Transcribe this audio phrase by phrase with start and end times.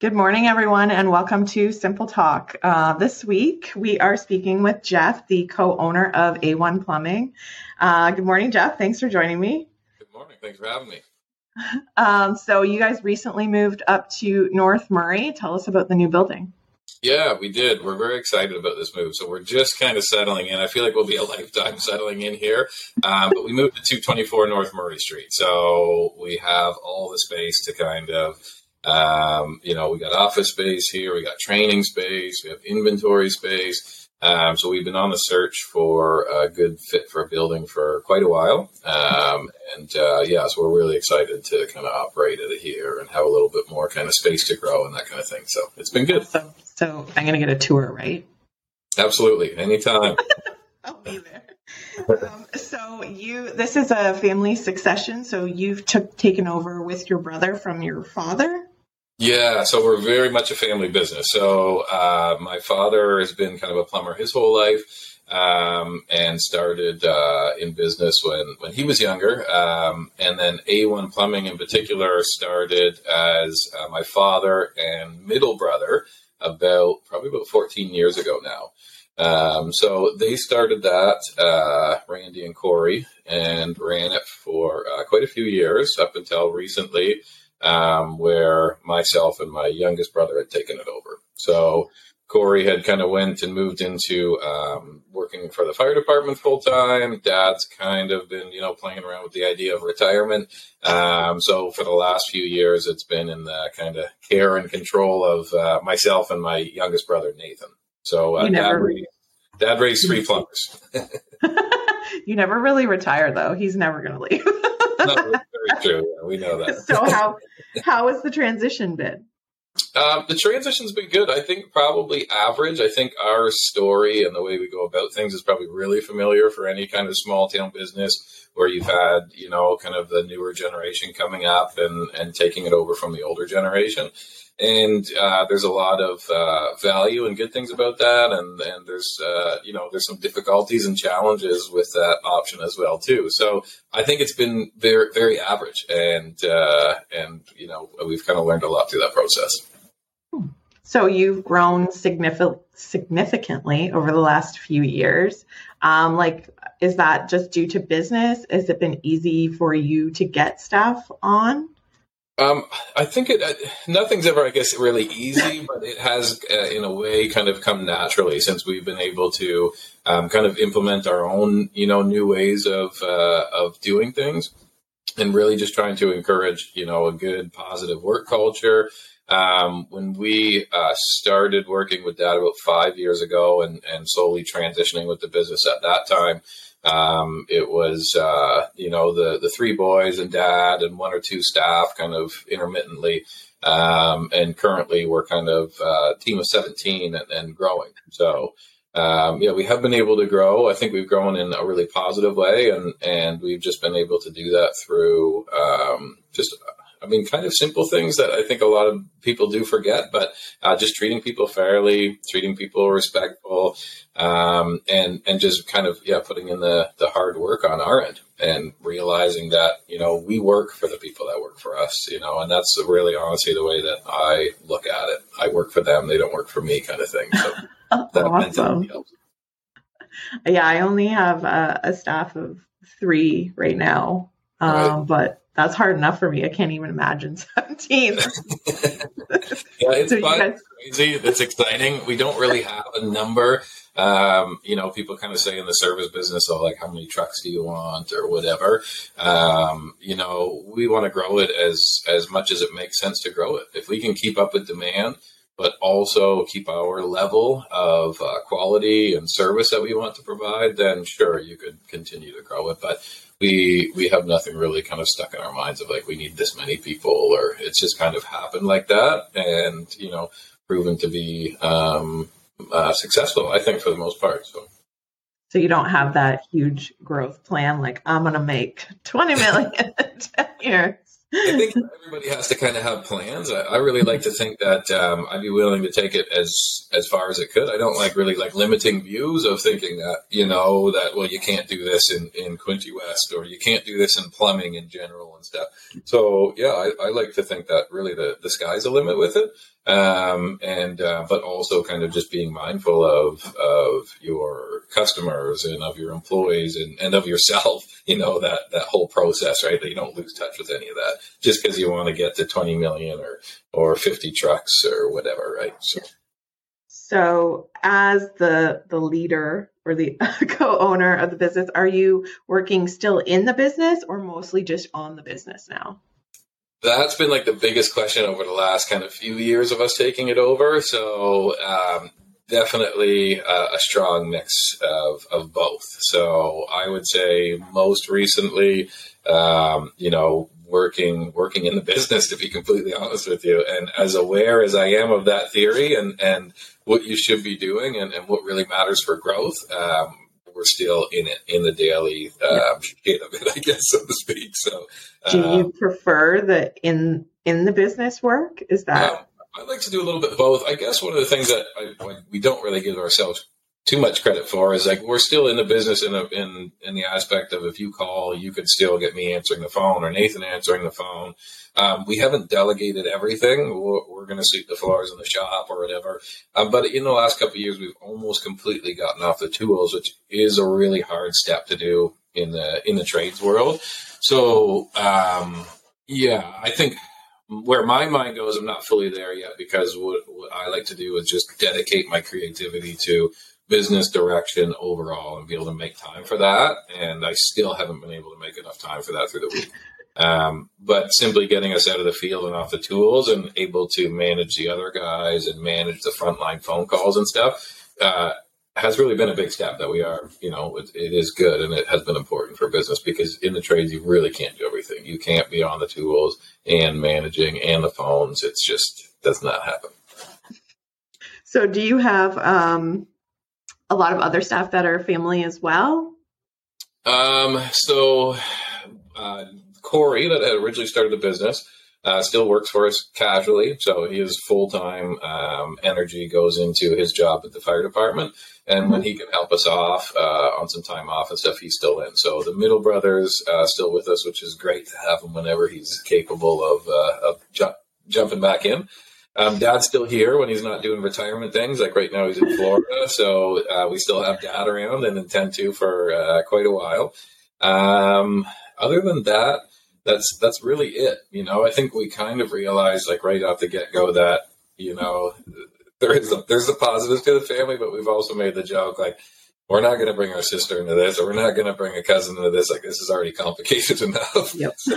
[0.00, 2.54] Good morning, everyone, and welcome to Simple Talk.
[2.62, 7.32] Uh, this week, we are speaking with Jeff, the co owner of A1 Plumbing.
[7.80, 8.78] Uh, good morning, Jeff.
[8.78, 9.66] Thanks for joining me.
[9.98, 10.36] Good morning.
[10.40, 11.00] Thanks for having me.
[11.96, 15.32] Um, so, you guys recently moved up to North Murray.
[15.32, 16.52] Tell us about the new building.
[17.02, 17.82] Yeah, we did.
[17.82, 19.16] We're very excited about this move.
[19.16, 20.60] So we're just kind of settling in.
[20.60, 22.68] I feel like we'll be a lifetime settling in here.
[23.02, 25.32] Um, but we moved to 224 North Murray Street.
[25.32, 28.40] So we have all the space to kind of
[28.88, 33.30] um, you know, we got office space here, we got training space, we have inventory
[33.30, 34.08] space.
[34.20, 38.02] Um, so we've been on the search for a good fit for a building for
[38.04, 38.68] quite a while.
[38.84, 43.08] Um, and uh, yeah, so we're really excited to kind of operate it here and
[43.10, 45.42] have a little bit more kind of space to grow and that kind of thing.
[45.46, 46.26] So it's been good.
[46.26, 48.26] So, so I'm going to get a tour, right?
[48.96, 49.56] Absolutely.
[49.56, 50.16] Anytime.
[50.84, 51.42] I'll be there.
[52.08, 55.24] Um, so you, this is a family succession.
[55.24, 58.67] So you've took taken over with your brother from your father.
[59.20, 61.26] Yeah, so we're very much a family business.
[61.30, 66.40] So uh, my father has been kind of a plumber his whole life, um, and
[66.40, 69.44] started uh, in business when when he was younger.
[69.50, 76.06] Um, and then A1 Plumbing in particular started as uh, my father and middle brother
[76.40, 78.70] about probably about 14 years ago now.
[79.18, 85.24] Um, so they started that, uh, Randy and Corey, and ran it for uh, quite
[85.24, 87.22] a few years up until recently
[87.60, 91.20] um, where myself and my youngest brother had taken it over.
[91.34, 91.90] So
[92.28, 96.60] Corey had kind of went and moved into um, working for the fire department full
[96.60, 97.20] time.
[97.24, 100.48] Dad's kind of been, you know, playing around with the idea of retirement.
[100.84, 104.70] Um, so for the last few years, it's been in the kind of care and
[104.70, 107.70] control of uh, myself and my youngest brother Nathan.
[108.02, 109.06] So uh, dad, raised,
[109.58, 110.78] dad raised three plumbers.
[112.26, 113.54] you never really retire, though.
[113.54, 114.44] He's never going to leave.
[114.98, 115.32] no,
[115.82, 116.06] true.
[116.06, 116.78] Yeah, we know that.
[116.86, 117.36] so how
[117.84, 119.26] how has the transition been?
[119.98, 121.30] Um, the transition's been good.
[121.30, 122.80] I think probably average.
[122.80, 126.50] I think our story and the way we go about things is probably really familiar
[126.50, 128.12] for any kind of small town business
[128.54, 132.66] where you've had, you know, kind of the newer generation coming up and, and taking
[132.66, 134.10] it over from the older generation
[134.60, 138.86] and uh, there's a lot of uh, value and good things about that, and and
[138.86, 143.26] there's uh, you know there's some difficulties and challenges with that option as well too.
[143.30, 148.38] So I think it's been very very average, and uh, and you know we've kind
[148.38, 149.52] of learned a lot through that process.
[150.88, 155.44] So you've grown significant significantly over the last few years.
[155.82, 156.48] Um, like,
[156.80, 158.46] is that just due to business?
[158.48, 161.68] Has it been easy for you to get staff on?
[162.38, 162.64] Um,
[162.96, 163.42] I think it.
[163.42, 163.52] Uh,
[163.86, 167.60] nothing's ever, I guess, really easy, but it has, uh, in a way, kind of
[167.60, 169.74] come naturally since we've been able to
[170.06, 174.54] um, kind of implement our own, you know, new ways of uh, of doing things,
[175.18, 178.88] and really just trying to encourage, you know, a good, positive work culture.
[179.28, 184.44] Um, when we uh, started working with Dad about five years ago, and and slowly
[184.44, 186.40] transitioning with the business at that time.
[186.84, 191.20] Um, it was, uh, you know, the, the three boys and dad and one or
[191.20, 193.24] two staff kind of intermittently.
[193.62, 197.90] Um, and currently we're kind of a uh, team of 17 and, and growing.
[198.10, 198.54] So,
[198.94, 200.68] um, yeah, we have been able to grow.
[200.68, 204.18] I think we've grown in a really positive way, and and we've just been able
[204.20, 206.56] to do that through um, just
[207.02, 210.06] I mean, kind of simple things that I think a lot of people do forget,
[210.12, 210.32] but
[210.62, 213.76] uh, just treating people fairly, treating people respectful,
[214.16, 218.04] um, and and just kind of yeah, putting in the the hard work on our
[218.04, 222.10] end and realizing that you know we work for the people that work for us,
[222.10, 225.20] you know, and that's really honestly the way that I look at it.
[225.40, 227.28] I work for them; they don't work for me, kind of thing.
[227.32, 227.52] So
[228.12, 228.88] that awesome.
[230.46, 232.58] Yeah, I only have a, a staff of
[232.98, 234.30] three right now,
[234.60, 235.06] um, right.
[235.06, 236.44] but that's hard enough for me.
[236.44, 238.14] I can't even imagine 17.
[238.16, 238.22] yeah,
[239.90, 240.38] it's so fun.
[240.38, 241.14] Guys- crazy.
[241.14, 242.06] It's exciting.
[242.06, 243.62] We don't really have a number.
[243.96, 247.06] Um, you know, people kind of say in the service business, oh, like, how many
[247.06, 248.84] trucks do you want or whatever.
[249.18, 253.20] Um, you know, we want to grow it as, as much as it makes sense
[253.22, 253.66] to grow it.
[253.74, 255.16] If we can keep up with demand,
[255.56, 260.76] but also keep our level of uh, quality and service that we want to provide,
[260.76, 262.78] then sure, you could continue to grow it.
[262.80, 263.02] But
[263.40, 266.36] we we have nothing really kind of stuck in our minds of like we need
[266.36, 270.30] this many people or it's just kind of happened like that and you know
[270.66, 272.28] proven to be um,
[272.72, 274.66] uh, successful i think for the most part so.
[275.50, 279.72] So you don't have that huge growth plan like i'm going to make 20 million
[279.98, 281.74] in 10 years I think
[282.06, 283.50] everybody has to kind of have plans.
[283.50, 286.88] I, I really like to think that um, I'd be willing to take it as
[286.92, 287.68] as far as it could.
[287.68, 291.38] I don't like really like limiting views of thinking that you know that well you
[291.40, 294.88] can't do this in in Quinte West or you can't do this in plumbing in
[294.88, 295.68] general and stuff.
[296.04, 299.36] So yeah, I, I like to think that really the the sky's the limit with
[299.36, 299.50] it.
[299.88, 305.82] um, and uh, but also kind of just being mindful of of your customers and
[305.82, 307.84] of your employees and, and of yourself.
[308.08, 309.78] You know that that whole process, right?
[309.78, 312.36] That you don't lose touch with any of that just because you want to get
[312.36, 313.40] to twenty million or
[313.70, 315.74] or fifty trucks or whatever, right?
[315.80, 316.00] So.
[316.86, 320.16] So, as the the leader or the
[320.48, 325.16] co-owner of the business, are you working still in the business or mostly just on
[325.16, 326.00] the business now?
[326.82, 329.94] That's been like the biggest question over the last kind of few years of us
[329.96, 330.80] taking it over.
[330.80, 332.10] So um,
[332.48, 333.42] definitely a,
[333.74, 334.52] a, strong mix
[334.82, 335.82] of, of both.
[336.00, 338.90] So I would say most recently,
[339.28, 343.90] um, you know, working working in the business to be completely honest with you, and
[343.96, 346.52] as aware as I am of that theory and and
[346.84, 349.56] what you should be doing and, and what really matters for growth.
[349.70, 350.16] Um,
[350.54, 354.12] we're still in it in the daily um, shit of it, I guess, so to
[354.12, 354.50] speak.
[354.54, 354.86] So,
[355.30, 358.60] do you um, prefer the in in the business work?
[358.68, 359.28] Is that?
[359.56, 360.64] Um, I like to do a little bit of both.
[360.66, 363.46] I guess one of the things that I, we don't really give ourselves
[363.86, 366.94] too much credit for is like we're still in the business in a, in in
[366.94, 370.10] the aspect of if you call, you could still get me answering the phone or
[370.10, 371.34] Nathan answering the phone.
[371.74, 373.80] Um, we haven't delegated everything.
[373.80, 376.20] We're, we're going to sweep the floors in the shop or whatever.
[376.54, 379.94] Um, but in the last couple of years, we've almost completely gotten off the tools,
[379.94, 383.80] which is a really hard step to do in the in the trades world.
[384.20, 385.64] So um,
[386.06, 386.96] yeah, I think
[387.48, 390.94] where my mind goes, I'm not fully there yet because what, what I like to
[390.94, 393.32] do is just dedicate my creativity to
[393.68, 396.76] business direction overall and be able to make time for that.
[396.98, 399.70] And I still haven't been able to make enough time for that through the week.
[400.16, 403.88] Um, but simply getting us out of the field and off the tools and able
[403.94, 408.32] to manage the other guys and manage the frontline phone calls and stuff uh,
[408.78, 411.60] has really been a big step that we are, you know, it, it is good
[411.60, 414.66] and it has been important for business because in the trades, you really can't do
[414.66, 415.04] everything.
[415.04, 418.44] You can't be on the tools and managing and the phones.
[418.44, 419.90] It's just does not happen.
[421.42, 423.08] So do you have, um,
[423.90, 426.14] a lot of other staff that are family as well?
[427.04, 428.36] Um, so
[429.16, 429.44] uh,
[429.82, 431.68] Corey, that had originally started the business,
[432.08, 433.76] uh, still works for us casually.
[433.80, 438.34] So his full time um, energy goes into his job at the fire department.
[438.66, 441.74] And when he can help us off uh, on some time off and stuff, he's
[441.74, 442.16] still in.
[442.16, 445.68] So the middle brother's uh, still with us, which is great to have him whenever
[445.68, 447.78] he's capable of, uh, of ju-
[448.08, 448.88] jumping back in.
[449.36, 451.78] Um, dad's still here when he's not doing retirement things.
[451.78, 455.54] Like right now, he's in Florida, so uh, we still have dad around and intend
[455.54, 457.14] to for uh, quite a while.
[457.60, 458.46] Um,
[458.78, 459.60] other than that,
[460.08, 461.18] that's that's really it.
[461.30, 464.40] You know, I think we kind of realized like right off the get go that
[464.76, 465.34] you know
[466.00, 468.98] there is a, there's the positives to the family, but we've also made the joke
[468.98, 469.18] like
[469.68, 471.94] we're not going to bring our sister into this, or we're not going to bring
[471.96, 472.70] a cousin into this.
[472.70, 474.54] Like this is already complicated enough.
[474.54, 474.74] Yep.
[474.78, 474.96] So,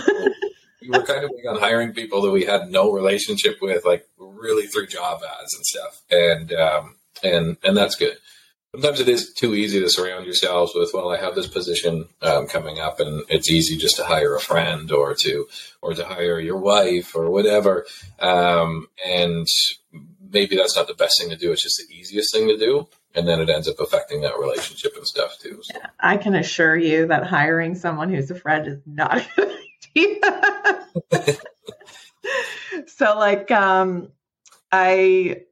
[0.80, 4.08] we were kind of big on hiring people that we had no relationship with, like
[4.18, 8.16] really through job ads and stuff, and um, and and that's good.
[8.74, 10.92] Sometimes it is too easy to surround yourselves with.
[10.94, 14.40] Well, I have this position um, coming up, and it's easy just to hire a
[14.40, 15.46] friend or to
[15.82, 17.84] or to hire your wife or whatever.
[18.18, 19.46] Um, and
[20.30, 21.52] maybe that's not the best thing to do.
[21.52, 24.96] It's just the easiest thing to do and then it ends up affecting that relationship
[24.96, 25.60] and stuff too.
[25.62, 25.78] So.
[25.78, 29.58] Yeah, I can assure you that hiring someone who's a friend is not a good
[29.96, 31.36] idea.
[32.86, 34.08] so, like, um,
[34.70, 35.42] I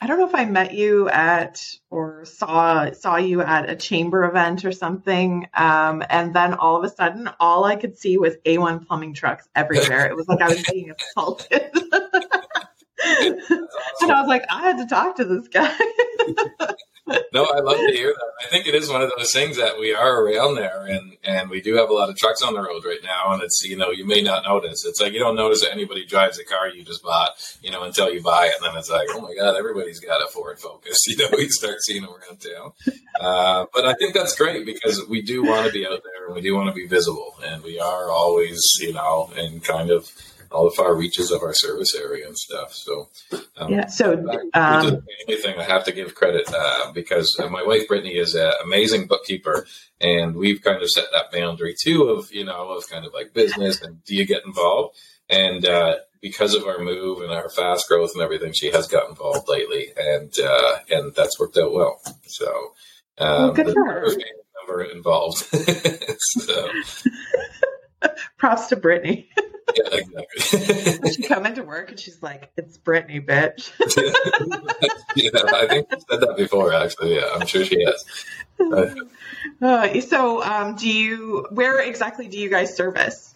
[0.00, 4.24] I don't know if I met you at or saw saw you at a chamber
[4.24, 8.36] event or something, um, and then all of a sudden, all I could see was
[8.46, 10.06] A1 plumbing trucks everywhere.
[10.06, 11.70] It was like I was being assaulted.
[13.04, 13.40] and
[14.12, 15.76] I was like, I had to talk to this guy.
[17.06, 18.32] no, I love to hear that.
[18.42, 21.50] I think it is one of those things that we are around there, and and
[21.50, 23.76] we do have a lot of trucks on the road right now, and it's you
[23.76, 24.84] know you may not notice.
[24.86, 27.30] It's like you don't notice that anybody drives a car you just bought,
[27.62, 30.22] you know, until you buy it, and then it's like, oh my god, everybody's got
[30.22, 30.98] a Ford Focus.
[31.14, 32.72] You know, you start seeing them around town.
[33.20, 36.34] Uh, but I think that's great because we do want to be out there, and
[36.34, 40.10] we do want to be visible, and we are always, you know, and kind of
[40.54, 42.72] all the far reaches of our service area and stuff.
[42.72, 43.08] So,
[43.56, 43.86] um, yeah.
[43.86, 44.12] So,
[44.54, 49.06] um, anything I have to give credit uh, because my wife Brittany is an amazing
[49.06, 49.66] bookkeeper,
[50.00, 53.34] and we've kind of set that boundary too of you know of kind of like
[53.34, 54.96] business and do you get involved
[55.28, 55.66] and.
[55.66, 59.46] Uh, because of our move and our fast growth and everything, she has got involved
[59.46, 62.00] lately, and uh, and that's worked out well.
[62.24, 62.72] So,
[63.18, 64.06] um, well, good for her.
[64.56, 65.36] Number involved.
[66.18, 66.68] so.
[68.38, 69.28] Props to Brittany.
[69.76, 71.12] yeah, exactly.
[71.12, 73.70] she come into work and she's like, "It's Brittany, bitch."
[75.16, 76.72] yeah, I think she said that before.
[76.72, 78.04] Actually, yeah, I'm sure she has.
[79.60, 81.46] Uh, so, um, do you?
[81.50, 83.34] Where exactly do you guys service?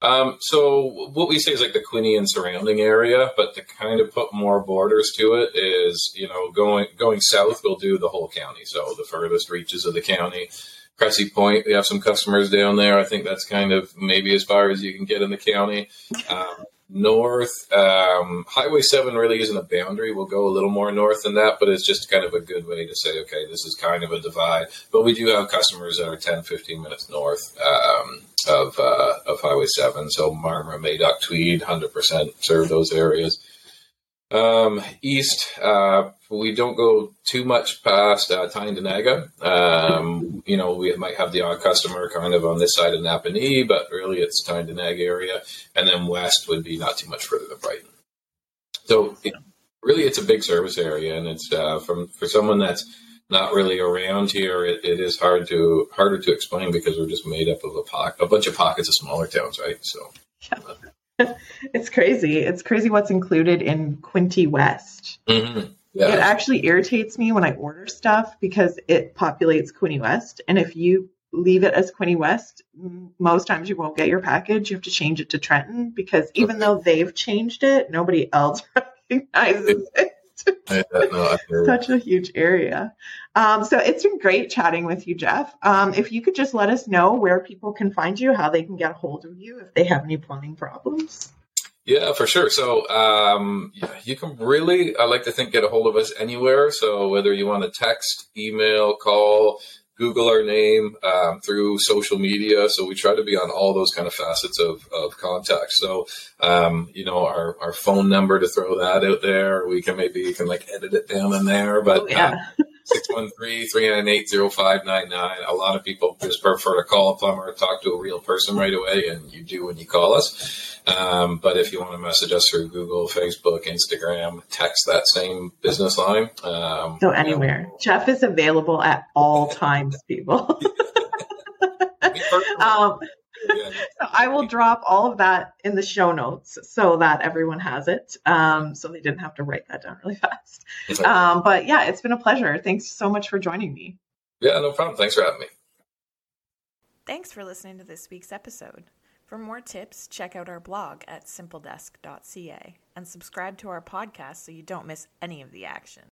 [0.00, 4.00] Um, so what we say is like the Quinte and surrounding area, but to kind
[4.00, 8.08] of put more borders to it is, you know, going going south, we'll do the
[8.08, 8.64] whole county.
[8.64, 10.50] So the furthest reaches of the county.
[10.98, 12.98] Cressy Point, we have some customers down there.
[12.98, 15.88] I think that's kind of maybe as far as you can get in the county.
[16.28, 17.70] Um, north.
[17.72, 20.12] Um, Highway 7 really isn't a boundary.
[20.12, 22.66] We'll go a little more north than that, but it's just kind of a good
[22.66, 24.66] way to say, okay, this is kind of a divide.
[24.90, 29.40] But we do have customers that are 10, 15 minutes north um, of, uh, of
[29.40, 30.10] Highway 7.
[30.10, 33.38] So Marmora, Madoc, Tweed, 100% serve those areas.
[34.30, 39.42] Um, east, uh, we don't go too much past uh, Tyendinaga.
[39.42, 43.00] Um, you know, we might have the odd customer kind of on this side of
[43.00, 45.42] Napanee, but really it's Tyendinaga area.
[45.74, 47.88] And then west would be not too much further than Brighton.
[48.84, 49.34] So it,
[49.82, 52.84] really, it's a big service area, and it's uh, from for someone that's
[53.30, 54.64] not really around here.
[54.64, 57.82] It, it is hard to harder to explain because we're just made up of a
[57.82, 59.78] pocket, a bunch of pockets of smaller towns, right?
[59.82, 60.00] So.
[60.50, 60.58] Yeah.
[61.74, 62.38] it's crazy.
[62.38, 65.18] It's crazy what's included in Quinte West.
[65.28, 65.72] Mm-hmm.
[65.98, 66.14] Yeah.
[66.14, 70.40] It actually irritates me when I order stuff because it populates Quinte West.
[70.46, 72.62] And if you leave it as Quinte West,
[73.18, 74.70] most times you won't get your package.
[74.70, 78.62] You have to change it to Trenton because even though they've changed it, nobody else
[79.10, 80.12] recognizes it.
[81.66, 82.94] Such a huge area.
[83.34, 85.52] Um, so it's been great chatting with you, Jeff.
[85.62, 88.62] Um, if you could just let us know where people can find you, how they
[88.62, 91.32] can get a hold of you if they have any plumbing problems.
[91.88, 92.50] Yeah, for sure.
[92.50, 93.72] So um,
[94.04, 96.70] you can really, I like to think, get a hold of us anywhere.
[96.70, 99.58] So whether you want to text, email, call,
[99.96, 102.68] Google our name um, through social media.
[102.68, 105.72] So we try to be on all those kind of facets of, of contact.
[105.72, 106.06] So,
[106.40, 109.66] um, you know, our, our phone number to throw that out there.
[109.66, 112.48] We can maybe you can like edit it down in there, but oh, yeah.
[112.90, 115.46] Uh, 613-398-0599.
[115.46, 118.56] A lot of people just prefer to call a plumber talk to a real person
[118.56, 120.80] right away, and you do when you call us.
[120.86, 125.52] Um, but if you want to message us through Google, Facebook, Instagram, text that same
[125.60, 126.30] business line.
[126.42, 127.60] Um, so anywhere.
[127.60, 130.60] You know, Jeff is available at all times, people.
[132.60, 132.98] um,
[133.48, 137.88] so I will drop all of that in the show notes so that everyone has
[137.88, 138.16] it.
[138.26, 140.64] Um, so they didn't have to write that down really fast.
[141.04, 142.58] Um, but yeah, it's been a pleasure.
[142.58, 143.98] Thanks so much for joining me.
[144.40, 144.96] Yeah, no problem.
[144.96, 145.46] Thanks for having me.
[147.06, 148.84] Thanks for listening to this week's episode.
[149.24, 154.52] For more tips, check out our blog at simpledesk.ca and subscribe to our podcast so
[154.52, 156.04] you don't miss any of the action.